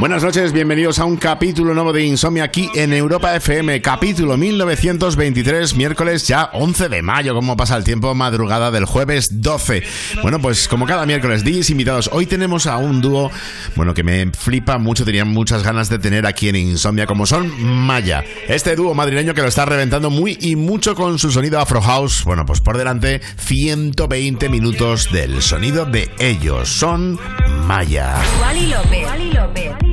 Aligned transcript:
Buenas 0.00 0.24
noches, 0.24 0.54
bienvenidos 0.54 0.98
a 0.98 1.04
un 1.04 1.18
capítulo 1.18 1.74
nuevo 1.74 1.92
de 1.92 2.02
Insomnia 2.02 2.44
aquí 2.44 2.70
en 2.74 2.94
Europa 2.94 3.36
FM, 3.36 3.82
capítulo 3.82 4.38
1923, 4.38 5.76
miércoles 5.76 6.26
ya 6.26 6.48
11 6.54 6.88
de 6.88 7.02
mayo, 7.02 7.34
como 7.34 7.54
pasa 7.54 7.76
el 7.76 7.84
tiempo, 7.84 8.14
madrugada 8.14 8.70
del 8.70 8.86
jueves 8.86 9.42
12. 9.42 9.82
Bueno, 10.22 10.40
pues 10.40 10.68
como 10.68 10.86
cada 10.86 11.04
miércoles, 11.04 11.44
DJs 11.44 11.68
invitados, 11.68 12.08
hoy 12.14 12.24
tenemos 12.24 12.66
a 12.66 12.78
un 12.78 13.02
dúo, 13.02 13.30
bueno, 13.76 13.92
que 13.92 14.02
me 14.02 14.32
flipa 14.32 14.78
mucho, 14.78 15.04
tenía 15.04 15.26
muchas 15.26 15.62
ganas 15.62 15.90
de 15.90 15.98
tener 15.98 16.24
aquí 16.24 16.48
en 16.48 16.56
Insomnia, 16.56 17.06
como 17.06 17.26
son 17.26 17.52
Maya. 17.62 18.24
Este 18.48 18.76
dúo 18.76 18.94
madrileño 18.94 19.34
que 19.34 19.42
lo 19.42 19.48
está 19.48 19.66
reventando 19.66 20.08
muy 20.08 20.38
y 20.40 20.56
mucho 20.56 20.94
con 20.94 21.18
su 21.18 21.30
sonido 21.30 21.60
Afro 21.60 21.82
House, 21.82 22.24
bueno, 22.24 22.46
pues 22.46 22.62
por 22.62 22.78
delante 22.78 23.20
120 23.36 24.48
minutos 24.48 25.12
del 25.12 25.42
sonido 25.42 25.84
de 25.84 26.10
ellos, 26.18 26.70
son 26.70 27.18
Maya. 27.66 28.14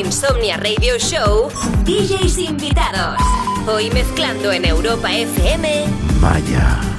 Insomnia 0.00 0.56
Radio 0.56 0.98
Show, 0.98 1.50
DJs 1.84 2.38
invitados. 2.38 3.20
Hoy 3.66 3.90
mezclando 3.90 4.50
en 4.50 4.64
Europa 4.64 5.12
FM, 5.12 5.84
Maya. 6.20 6.89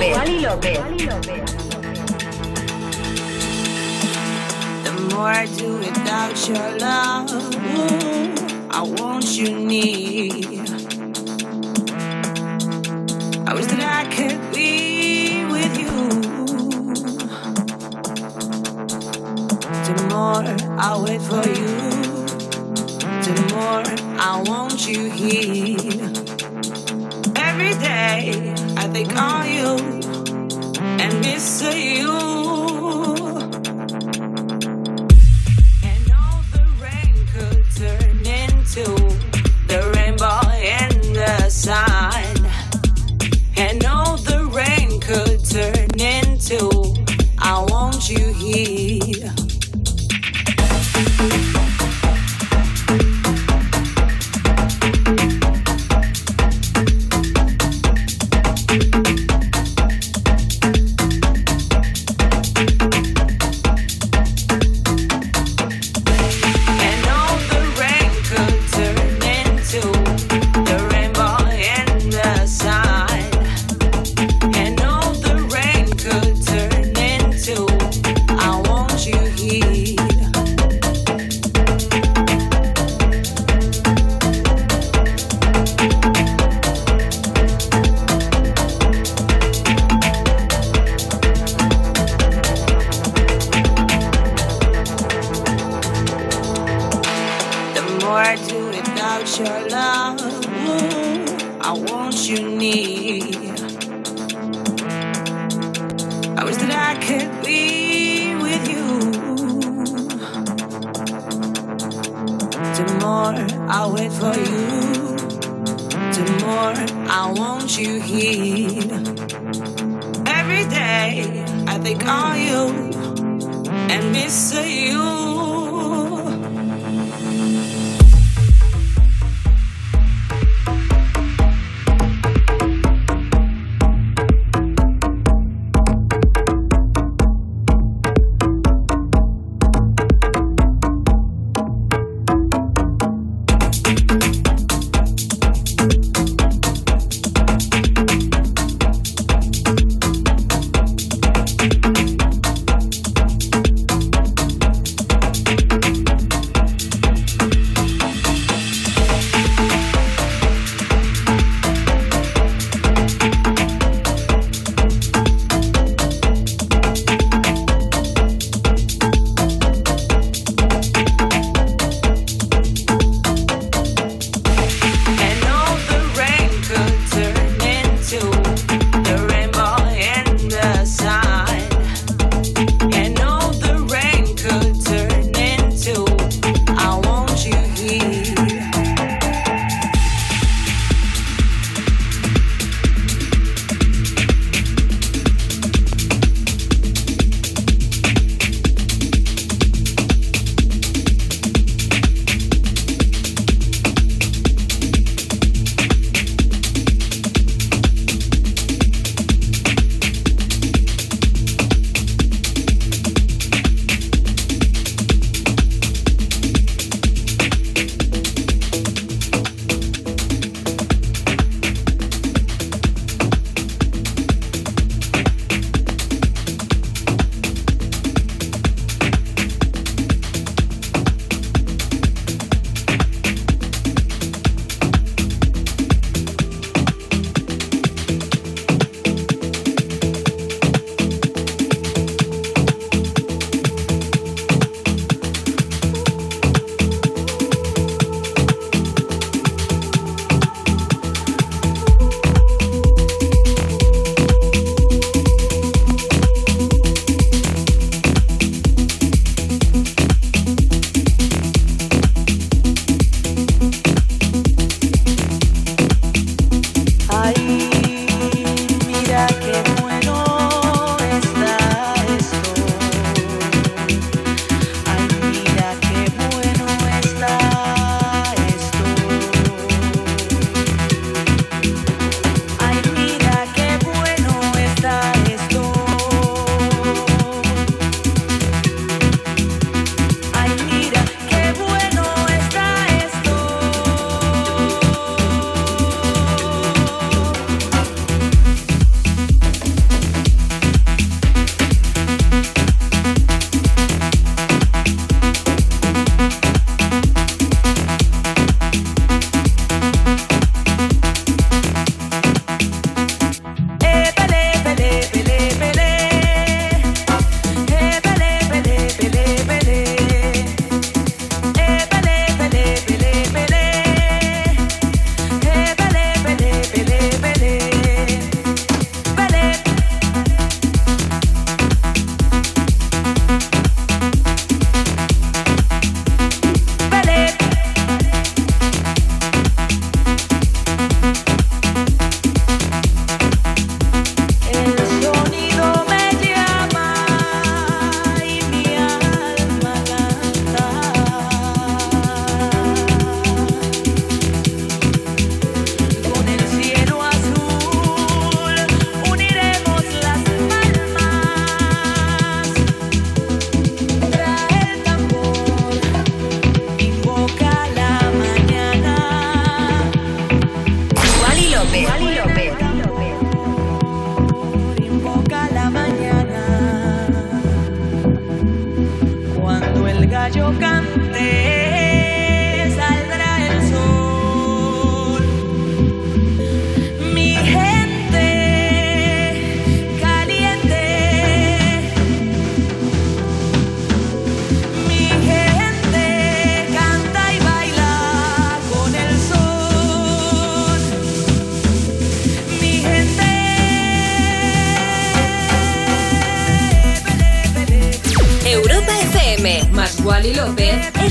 López. 0.00 0.16
Wally 0.16 0.40
López. 0.40 0.78
The 4.84 4.92
more 5.10 5.28
I 5.28 5.46
do 5.46 5.76
without 5.76 6.48
your 6.48 6.78
love, 6.78 7.30
I 8.70 8.82
want 8.98 9.36
you 9.36 9.58
near. 9.58 10.64
I 13.46 13.54
wish 13.54 13.66
that 13.66 13.82
I 13.82 14.04
could 14.14 14.40
be 14.54 15.44
with 15.50 15.76
you. 15.78 15.90
The 19.84 19.94
more 20.08 20.46
I 20.78 20.96
wait 21.04 21.20
for 21.20 21.44
you, 21.46 21.76
the 23.26 23.34
more 23.52 23.84
I 24.18 24.42
want 24.46 24.88
you 24.88 25.10
here 25.10 26.10
every 27.36 27.74
day 27.74 28.49
they 28.92 29.04
call 29.04 29.44
you 29.44 29.76
and 30.80 31.20
miss 31.20 31.62
you. 31.62 31.89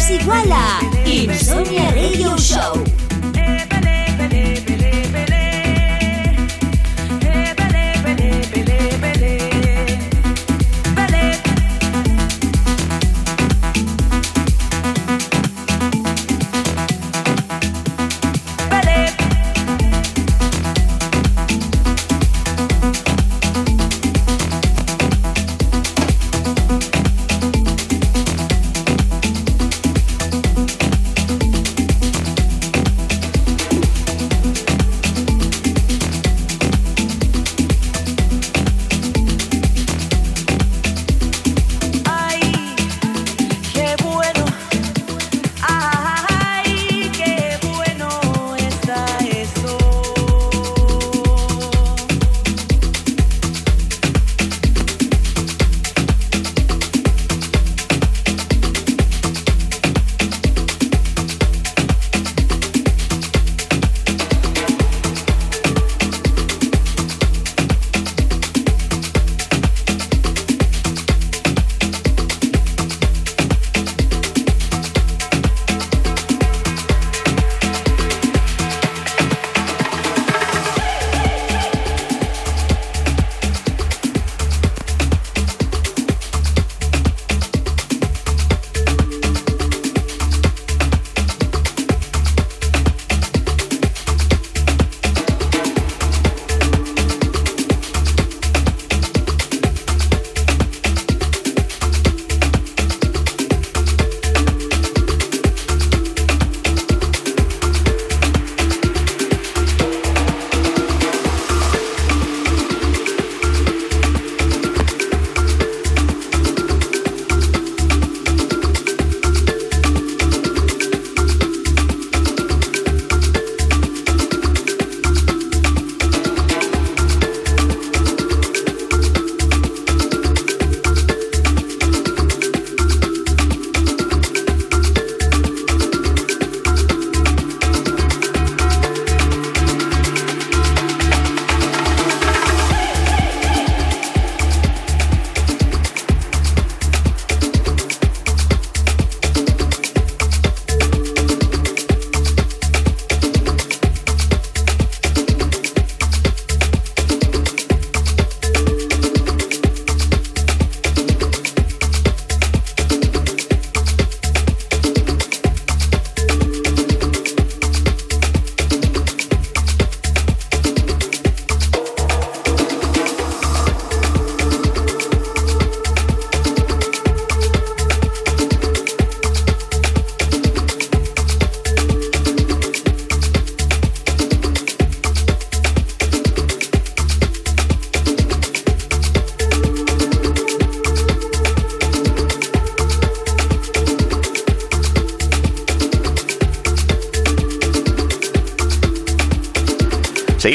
Igual 0.10 0.52
a 0.52 0.80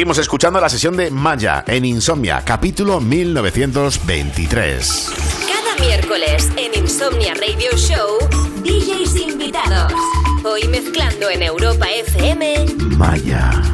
Seguimos 0.05 0.19
escuchando 0.19 0.61
la 0.61 0.69
sesión 0.69 0.99
de 0.99 1.11
Maya 1.11 1.64
en 1.67 1.87
Insomnia, 1.87 2.43
capítulo 2.45 3.01
1923. 3.01 5.12
Cada 5.49 5.83
miércoles 5.83 6.51
en 6.59 6.79
Insomnia 6.79 7.33
Radio 7.33 7.75
Show, 7.75 8.19
DJs 8.62 9.17
invitados. 9.17 9.95
Hoy 10.45 10.69
mezclando 10.69 11.31
en 11.31 11.45
Europa 11.45 11.87
FM, 11.90 12.67
Maya. 12.99 13.74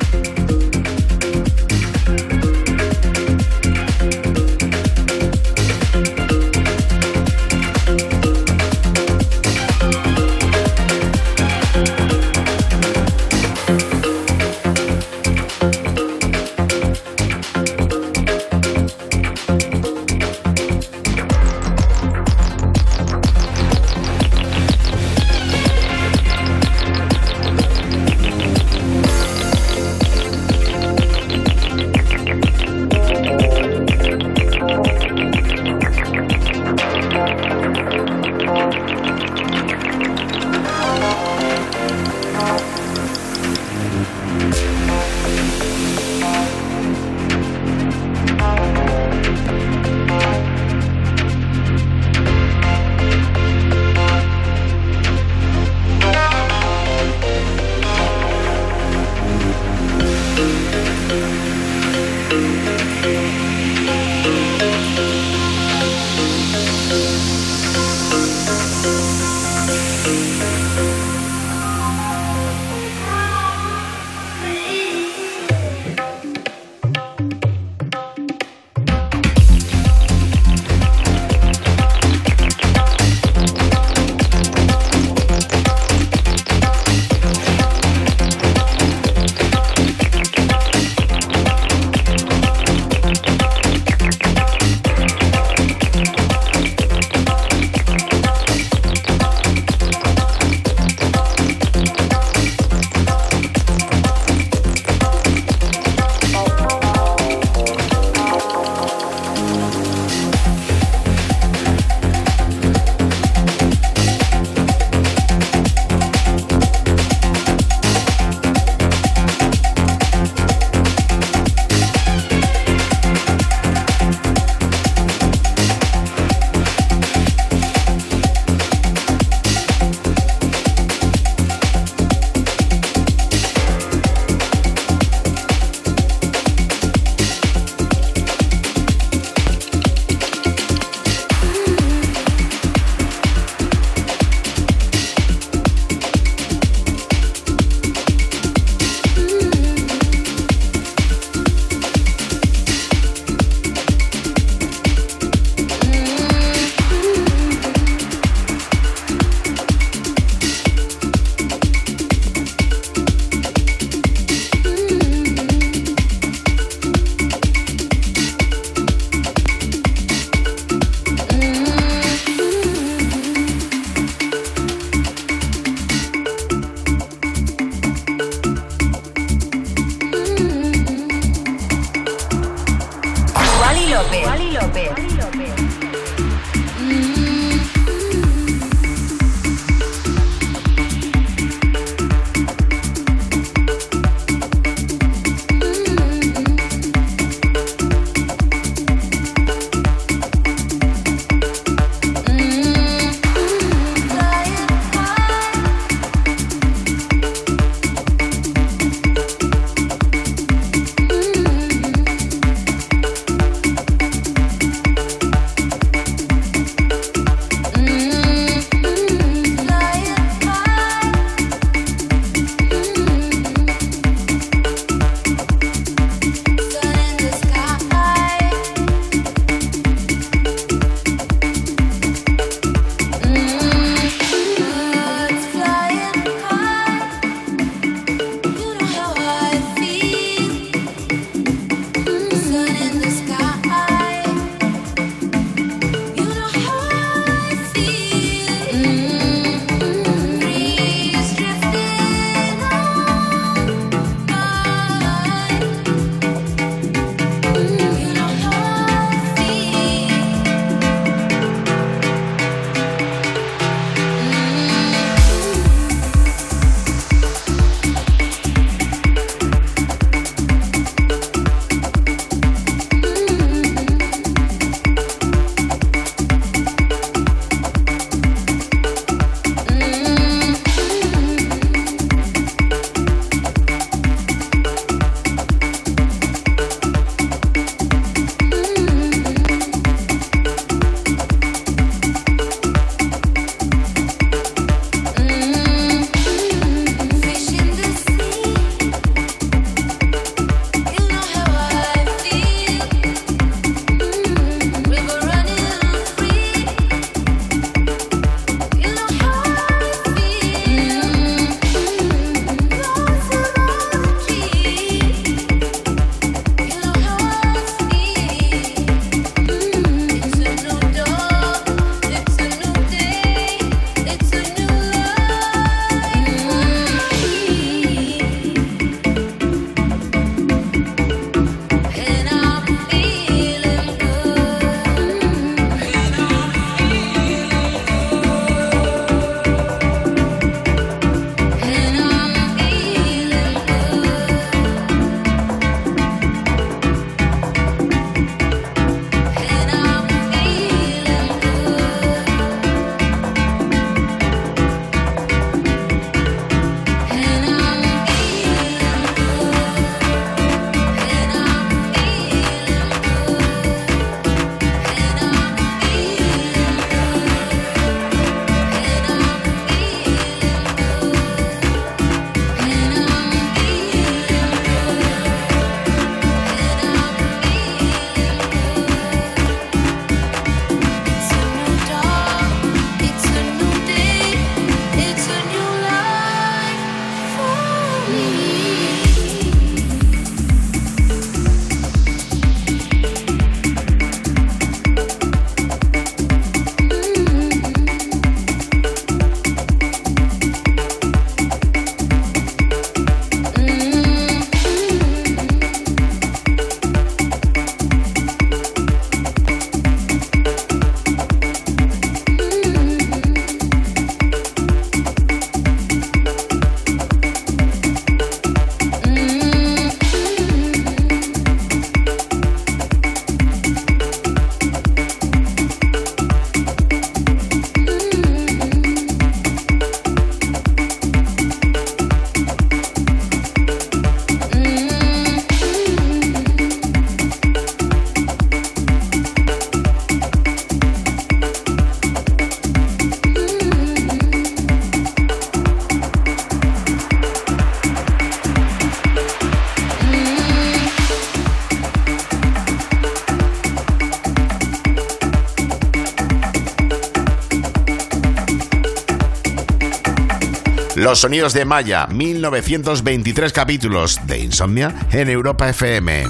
Los 461.11 461.19
sonidos 461.19 461.51
de 461.51 461.65
Maya, 461.65 462.07
1923 462.07 463.51
capítulos 463.51 464.17
de 464.27 464.39
Insomnia 464.39 464.95
en 465.11 465.27
Europa 465.27 465.67
FM. 465.67 466.23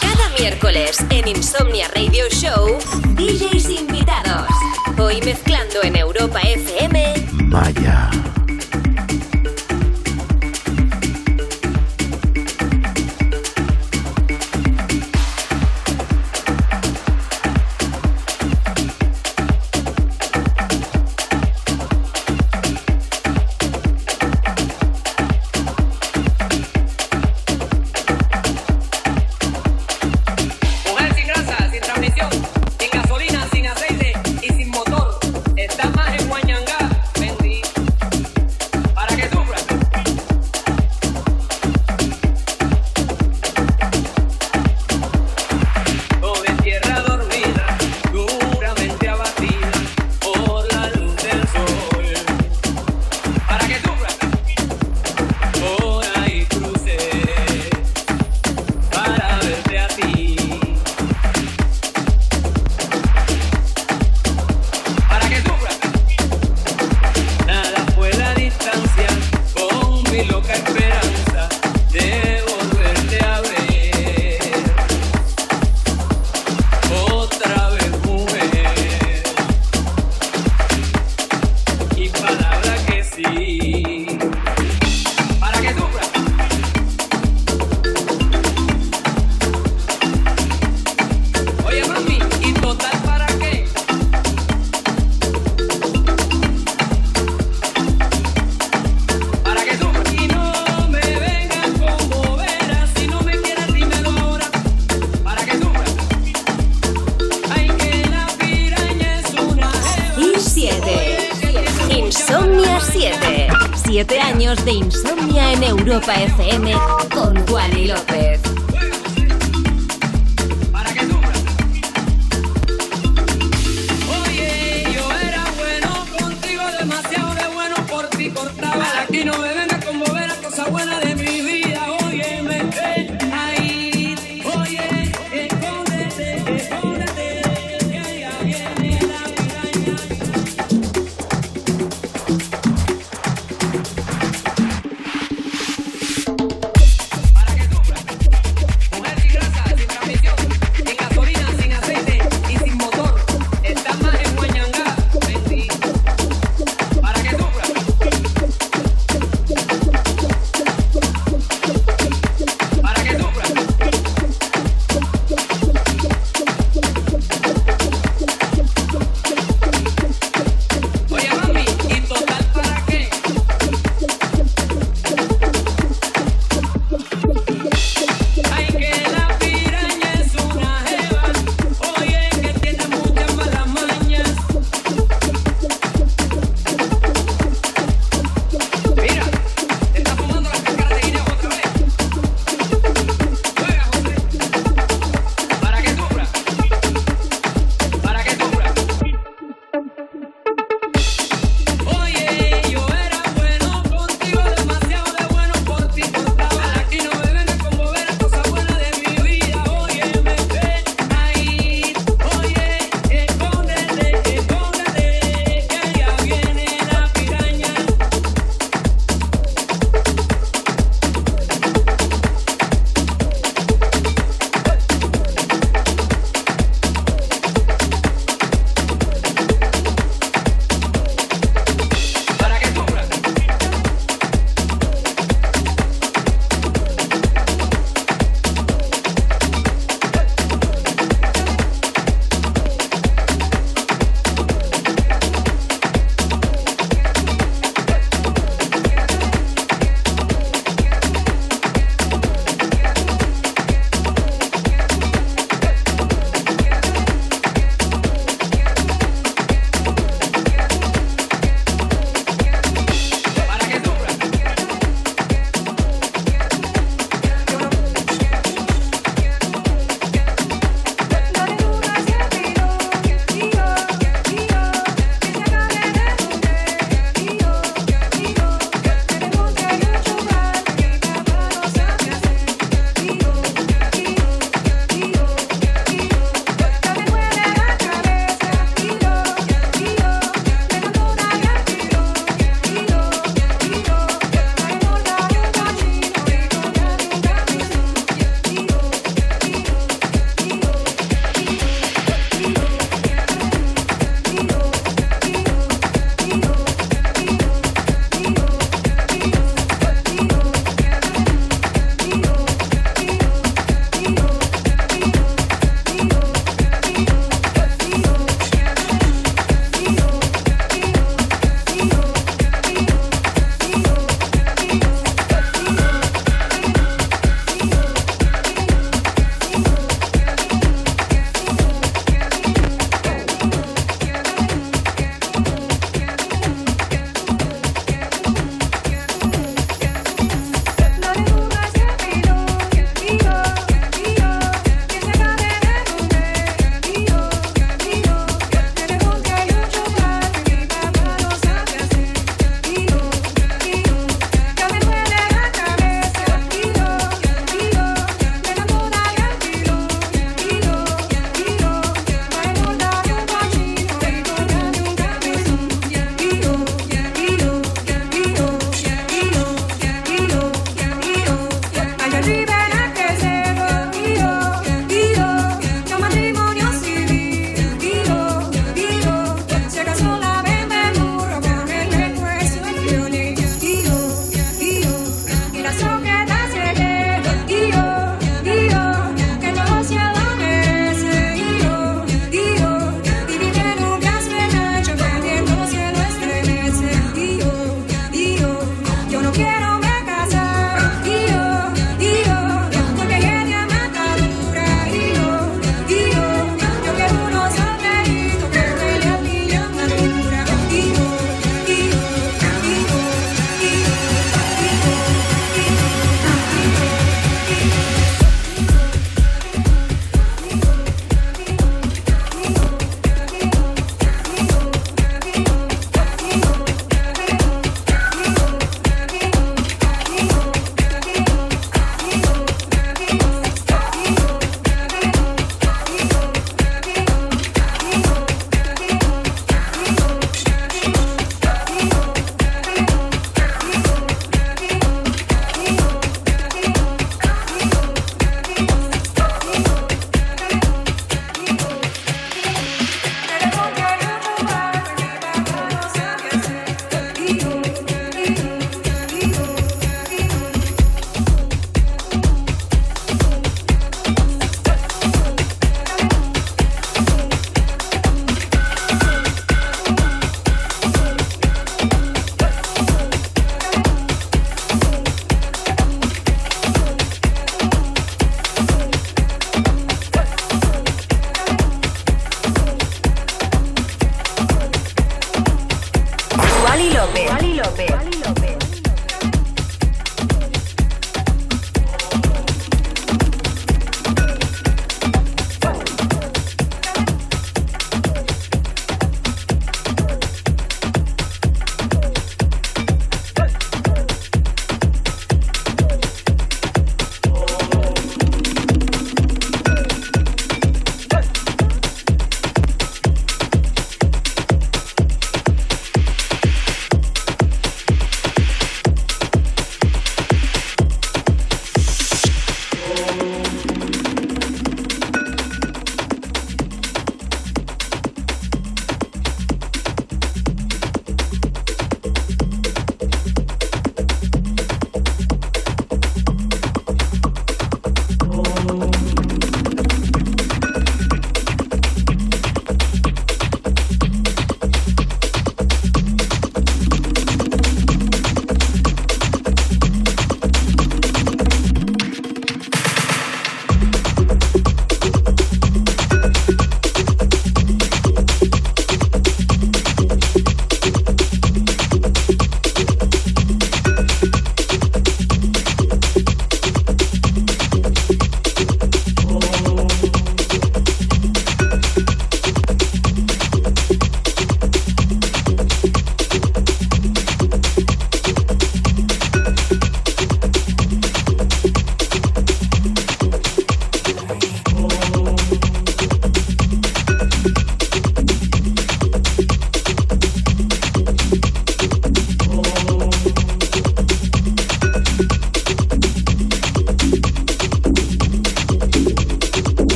Cada 0.00 0.28
miércoles 0.38 0.98
en 1.10 1.26
Insomnia 1.26 1.88
Radio 1.92 2.28
Show, 2.30 2.78
DJs 3.16 3.70
invitados. 3.70 4.46
Hoy 4.96 5.20
mezclando 5.22 5.82
en 5.82 5.96
Europa 5.96 6.38
FM. 6.42 7.26
Maya. 7.32 8.09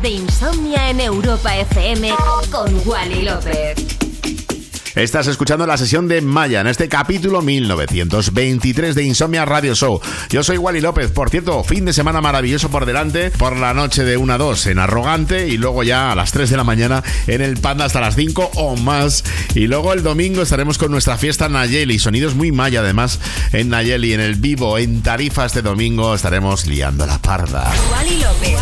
De 0.00 0.10
insomnia 0.10 0.88
en 0.88 1.00
Europa 1.00 1.54
FM 1.54 2.14
con 2.50 2.72
Wally 2.86 3.22
López. 3.22 3.92
Estás 4.94 5.26
escuchando 5.26 5.66
la 5.66 5.78
sesión 5.78 6.06
de 6.06 6.20
Maya 6.20 6.60
en 6.60 6.66
este 6.66 6.86
capítulo 6.86 7.40
1923 7.40 8.94
de 8.94 9.02
Insomnia 9.02 9.46
Radio 9.46 9.74
Show. 9.74 10.00
Yo 10.28 10.42
soy 10.42 10.58
Wally 10.58 10.82
López. 10.82 11.10
Por 11.10 11.30
cierto, 11.30 11.64
fin 11.64 11.86
de 11.86 11.94
semana 11.94 12.20
maravilloso 12.20 12.70
por 12.70 12.84
delante. 12.84 13.30
Por 13.30 13.56
la 13.56 13.72
noche 13.72 14.04
de 14.04 14.18
1 14.18 14.32
a 14.34 14.38
2 14.38 14.66
en 14.66 14.78
Arrogante 14.78 15.48
y 15.48 15.56
luego 15.56 15.82
ya 15.82 16.12
a 16.12 16.14
las 16.14 16.32
3 16.32 16.50
de 16.50 16.56
la 16.58 16.64
mañana 16.64 17.02
en 17.26 17.40
el 17.40 17.56
Panda 17.56 17.86
hasta 17.86 18.02
las 18.02 18.16
5 18.16 18.50
o 18.54 18.76
más. 18.76 19.24
Y 19.54 19.66
luego 19.66 19.94
el 19.94 20.02
domingo 20.02 20.42
estaremos 20.42 20.76
con 20.76 20.90
nuestra 20.90 21.16
fiesta 21.16 21.48
Nayeli. 21.48 21.98
Sonidos 21.98 22.34
muy 22.34 22.52
Maya 22.52 22.80
además 22.80 23.18
en 23.52 23.70
Nayeli, 23.70 24.12
en 24.12 24.20
el 24.20 24.34
vivo, 24.34 24.76
en 24.76 25.00
Tarifa 25.00 25.46
este 25.46 25.62
domingo 25.62 26.14
estaremos 26.14 26.66
liando 26.66 27.06
la 27.06 27.18
parda. 27.18 27.72
Wally 27.92 28.20
López. 28.20 28.61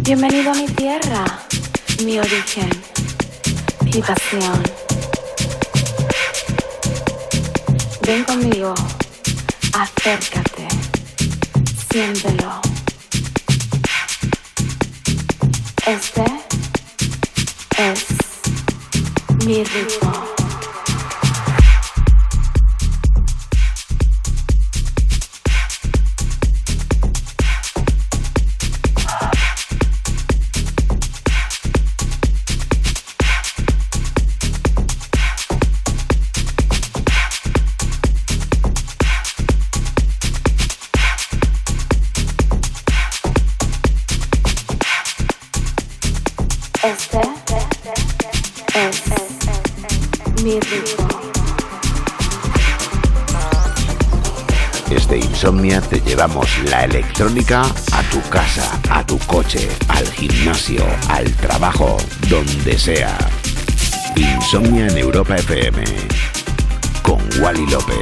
Bienvenido 0.00 0.50
a 0.50 0.54
mi 0.54 0.66
tierra, 0.66 1.24
mi 2.04 2.18
origen, 2.18 2.68
mi 3.84 4.02
pasión. 4.02 4.71
Sea. 62.82 63.16
Insomnia 64.16 64.88
en 64.88 64.98
Europa 64.98 65.36
FM 65.36 65.84
con 67.04 67.20
Wally 67.40 67.64
López. 67.70 68.01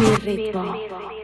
mi 0.00 0.16
ritmo. 0.24 1.19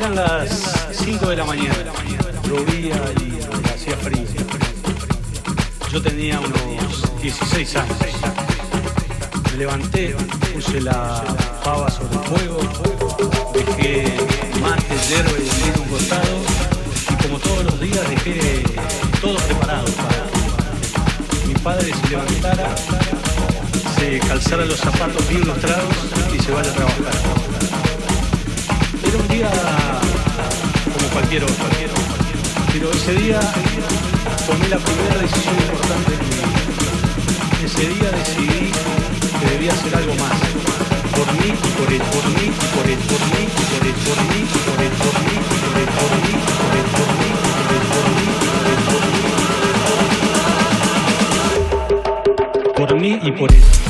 Eran 0.00 0.14
las 0.14 0.88
5 0.92 1.28
de 1.28 1.36
la 1.36 1.44
mañana, 1.44 1.92
llovía 2.48 2.96
y 3.20 3.68
hacía 3.68 3.94
frío. 3.98 4.24
Yo 5.92 6.00
tenía 6.00 6.40
unos 6.40 7.20
16 7.20 7.76
años. 7.76 7.98
Me 9.52 9.58
levanté, 9.58 10.16
puse 10.54 10.80
la 10.80 11.22
pava 11.62 11.90
sobre 11.90 12.14
el 12.14 12.24
fuego, 12.24 13.52
dejé 13.52 14.16
mate, 14.62 14.96
hierba 15.06 15.32
y 15.32 15.64
vino 15.64 15.82
un 15.82 15.88
costado 15.90 16.38
y 17.10 17.22
como 17.22 17.38
todos 17.38 17.64
los 17.64 17.80
días 17.80 18.08
dejé 18.08 18.62
todo 19.20 19.36
preparado 19.36 19.84
para 19.84 21.40
que 21.42 21.46
mi 21.46 21.54
padre 21.56 21.92
se 21.92 22.08
levantara, 22.08 22.74
se 23.98 24.18
calzara 24.20 24.64
los 24.64 24.78
zapatos 24.78 25.28
bien 25.28 25.46
lustrados 25.46 25.94
y 26.34 26.42
se 26.42 26.52
vaya 26.52 26.70
a 26.70 26.74
trabajar. 26.74 27.12
Era 29.02 29.18
un 29.18 29.28
día 29.28 29.89
cualquier 31.30 31.44
otro, 31.44 31.64
pero 32.72 32.90
ese 32.90 33.14
día 33.14 33.38
tomé 34.48 34.68
la 34.68 34.78
primera 34.78 35.16
decisión 35.22 35.54
importante 35.54 36.10
de 36.10 36.16
mi 36.18 36.30
vida. 36.34 36.58
Ese 37.64 37.86
día 37.86 38.10
decidí 38.10 38.72
que 39.38 39.46
debía 39.52 39.72
hacer 39.72 39.94
algo 39.94 40.14
más. 40.16 40.40
Por 41.14 41.30
mí 41.34 41.54
y 41.54 41.70
por 41.78 41.92
él, 41.92 42.02
por 42.10 42.26
mí 42.34 42.46
y 42.46 42.66
por 42.74 42.90
él, 42.90 42.98
por 42.98 43.20
mí 43.30 43.46
y 43.46 43.62
por 43.70 43.86
él, 43.86 43.94
por 43.94 44.18
mí 44.26 44.40
y 44.42 44.58
por 44.58 44.82
él, 44.82 44.90
por 44.90 45.14
mí 45.22 45.34
y 45.38 45.54
por 45.62 45.78
él, 45.78 45.90
por 45.94 46.10
mí 46.10 46.10
por 46.10 46.10
por 46.10 46.18
mí 46.20 46.34
y 46.34 46.50
por 46.50 46.74
él, 46.74 46.90
por 46.90 47.10
mí 47.10 47.30
por 52.74 52.82
él, 52.82 52.88
por 52.88 52.90
mí 53.00 53.12
y 53.22 53.30
por 53.30 53.52
él. 53.52 53.89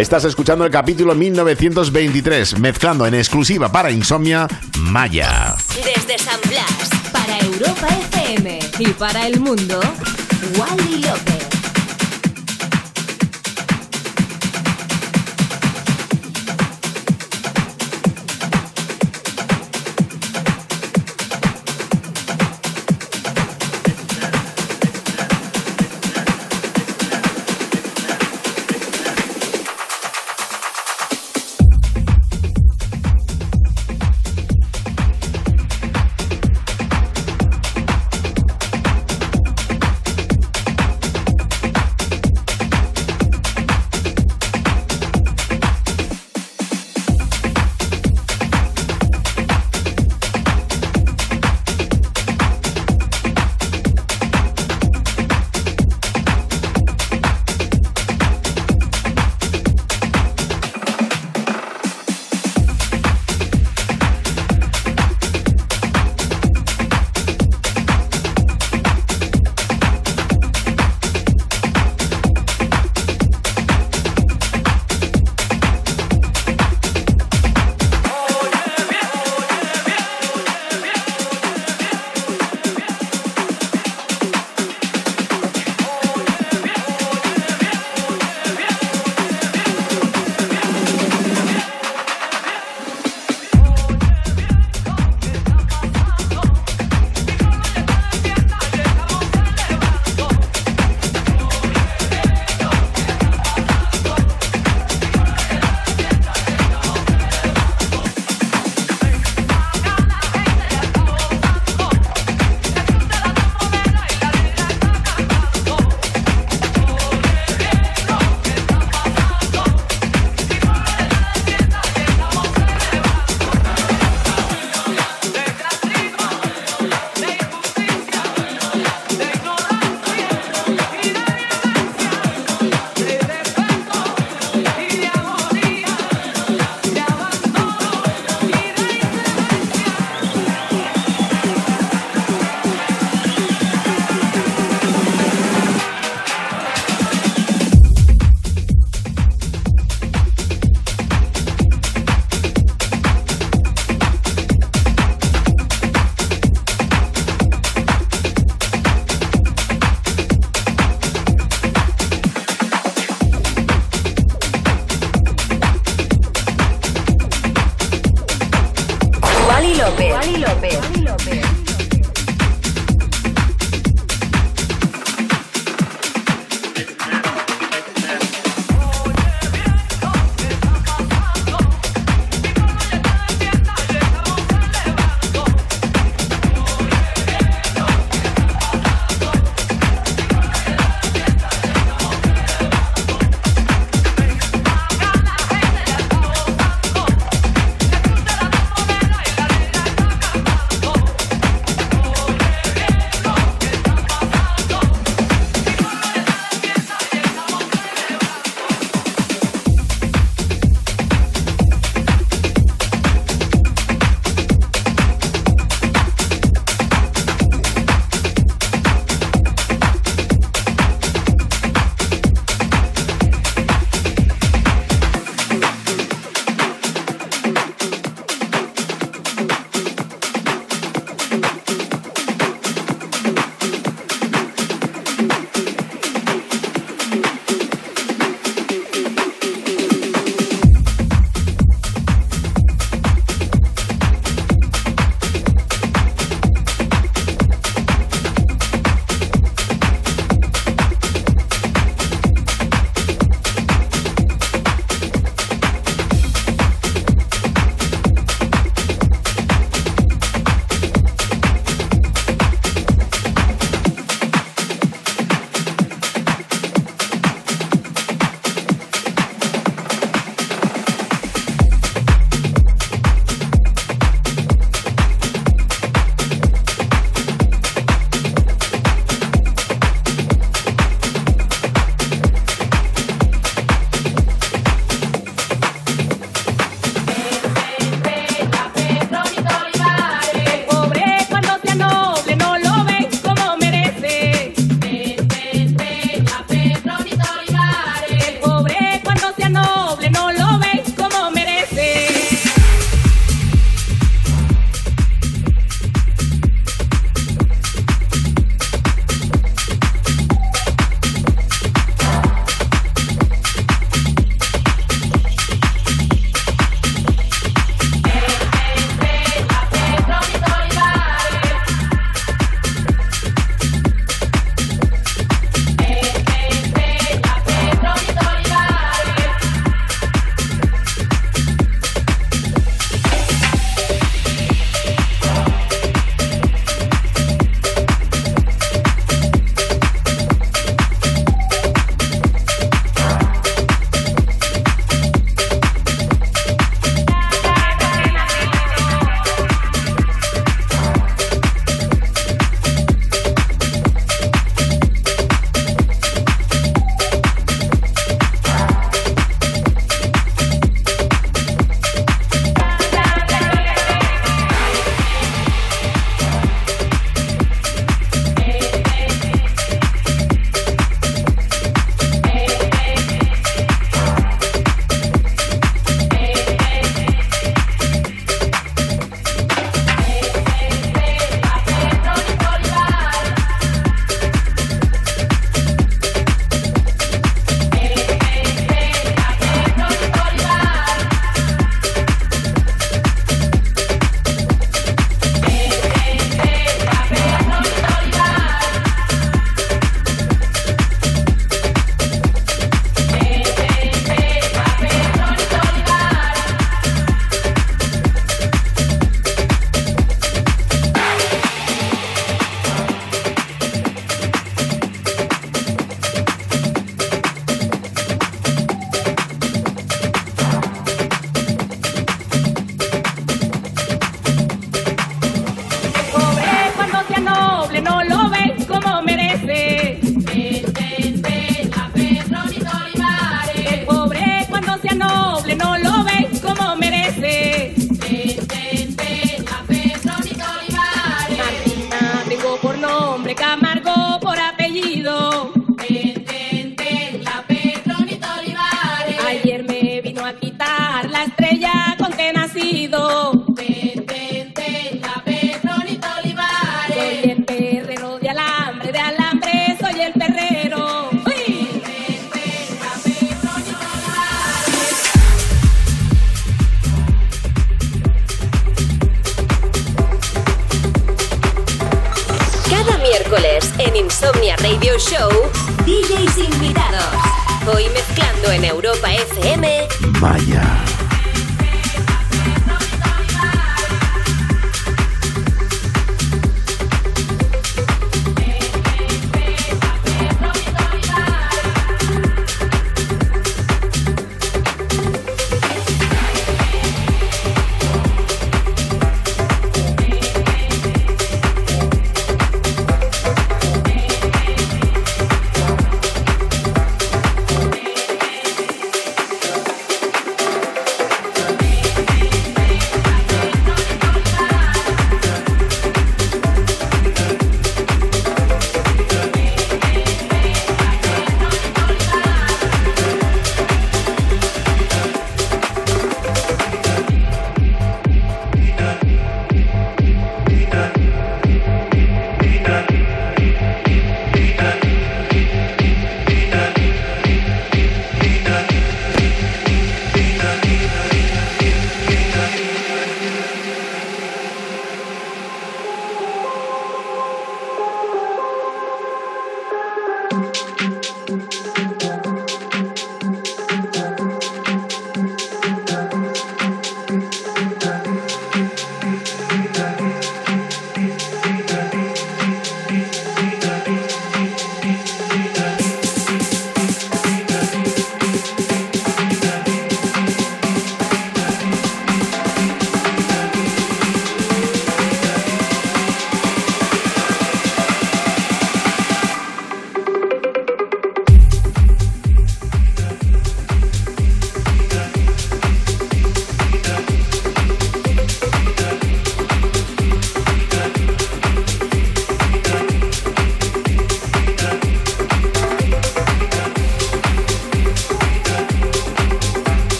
Estás 0.00 0.24
escuchando 0.24 0.64
el 0.64 0.70
capítulo 0.70 1.14
1923, 1.14 2.58
mezclando 2.58 3.06
en 3.06 3.12
exclusiva 3.12 3.70
para 3.70 3.90
Insomnia 3.90 4.48
Maya. 4.78 5.54
Desde 5.74 6.16
San 6.18 6.40
Blas, 6.48 6.88
para 7.12 7.38
Europa 7.40 7.86
FM 8.10 8.60
y 8.78 8.88
para 8.92 9.26
el 9.26 9.38
mundo, 9.40 9.78
Wally 10.56 11.02
López. 11.02 11.49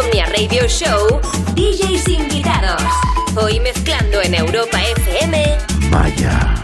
Insomnia 0.00 0.24
Radio 0.26 0.66
Show, 0.66 1.20
DJs 1.54 2.08
invitados. 2.08 2.82
Hoy 3.36 3.60
mezclando 3.60 4.22
en 4.22 4.34
Europa 4.34 4.80
FM. 4.96 5.58
Maya. 5.90 6.59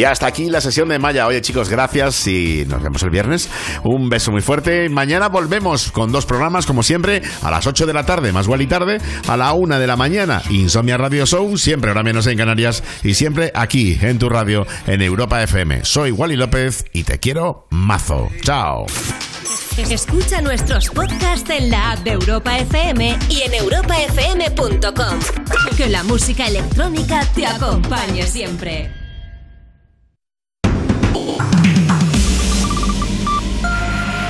Y 0.00 0.04
hasta 0.04 0.26
aquí 0.26 0.48
la 0.48 0.62
sesión 0.62 0.88
de 0.88 0.98
Maya. 0.98 1.26
Oye, 1.26 1.42
chicos, 1.42 1.68
gracias 1.68 2.26
y 2.26 2.64
nos 2.66 2.82
vemos 2.82 3.02
el 3.02 3.10
viernes. 3.10 3.50
Un 3.84 4.08
beso 4.08 4.32
muy 4.32 4.40
fuerte. 4.40 4.88
Mañana 4.88 5.28
volvemos 5.28 5.92
con 5.92 6.10
dos 6.10 6.24
programas, 6.24 6.64
como 6.64 6.82
siempre, 6.82 7.20
a 7.42 7.50
las 7.50 7.66
8 7.66 7.84
de 7.84 7.92
la 7.92 8.06
tarde, 8.06 8.32
más 8.32 8.46
igual 8.46 8.62
y 8.62 8.66
tarde, 8.66 8.96
a 9.28 9.36
la 9.36 9.52
1 9.52 9.78
de 9.78 9.86
la 9.86 9.96
mañana, 9.96 10.40
Insomnia 10.48 10.96
Radio 10.96 11.26
Show, 11.26 11.54
siempre 11.58 11.90
ahora 11.90 12.02
menos 12.02 12.26
en 12.28 12.38
Canarias 12.38 12.82
y 13.04 13.12
siempre 13.12 13.52
aquí 13.54 13.98
en 14.00 14.18
tu 14.18 14.30
radio 14.30 14.66
en 14.86 15.02
Europa 15.02 15.42
FM. 15.42 15.84
Soy 15.84 16.12
Wally 16.12 16.36
López 16.36 16.86
y 16.94 17.02
te 17.02 17.18
quiero 17.18 17.66
mazo. 17.68 18.30
Chao. 18.40 18.86
Escucha 19.76 20.40
nuestros 20.40 20.88
podcasts 20.88 21.50
en 21.50 21.68
la 21.68 21.92
app 21.92 21.98
de 21.98 22.12
Europa 22.12 22.56
FM 22.56 23.18
y 23.28 23.42
en 23.42 23.52
europafm.com. 23.52 25.18
Que 25.76 25.90
la 25.90 26.02
música 26.04 26.46
electrónica 26.46 27.20
te 27.34 27.46
acompañe 27.46 28.26
siempre. 28.26 28.99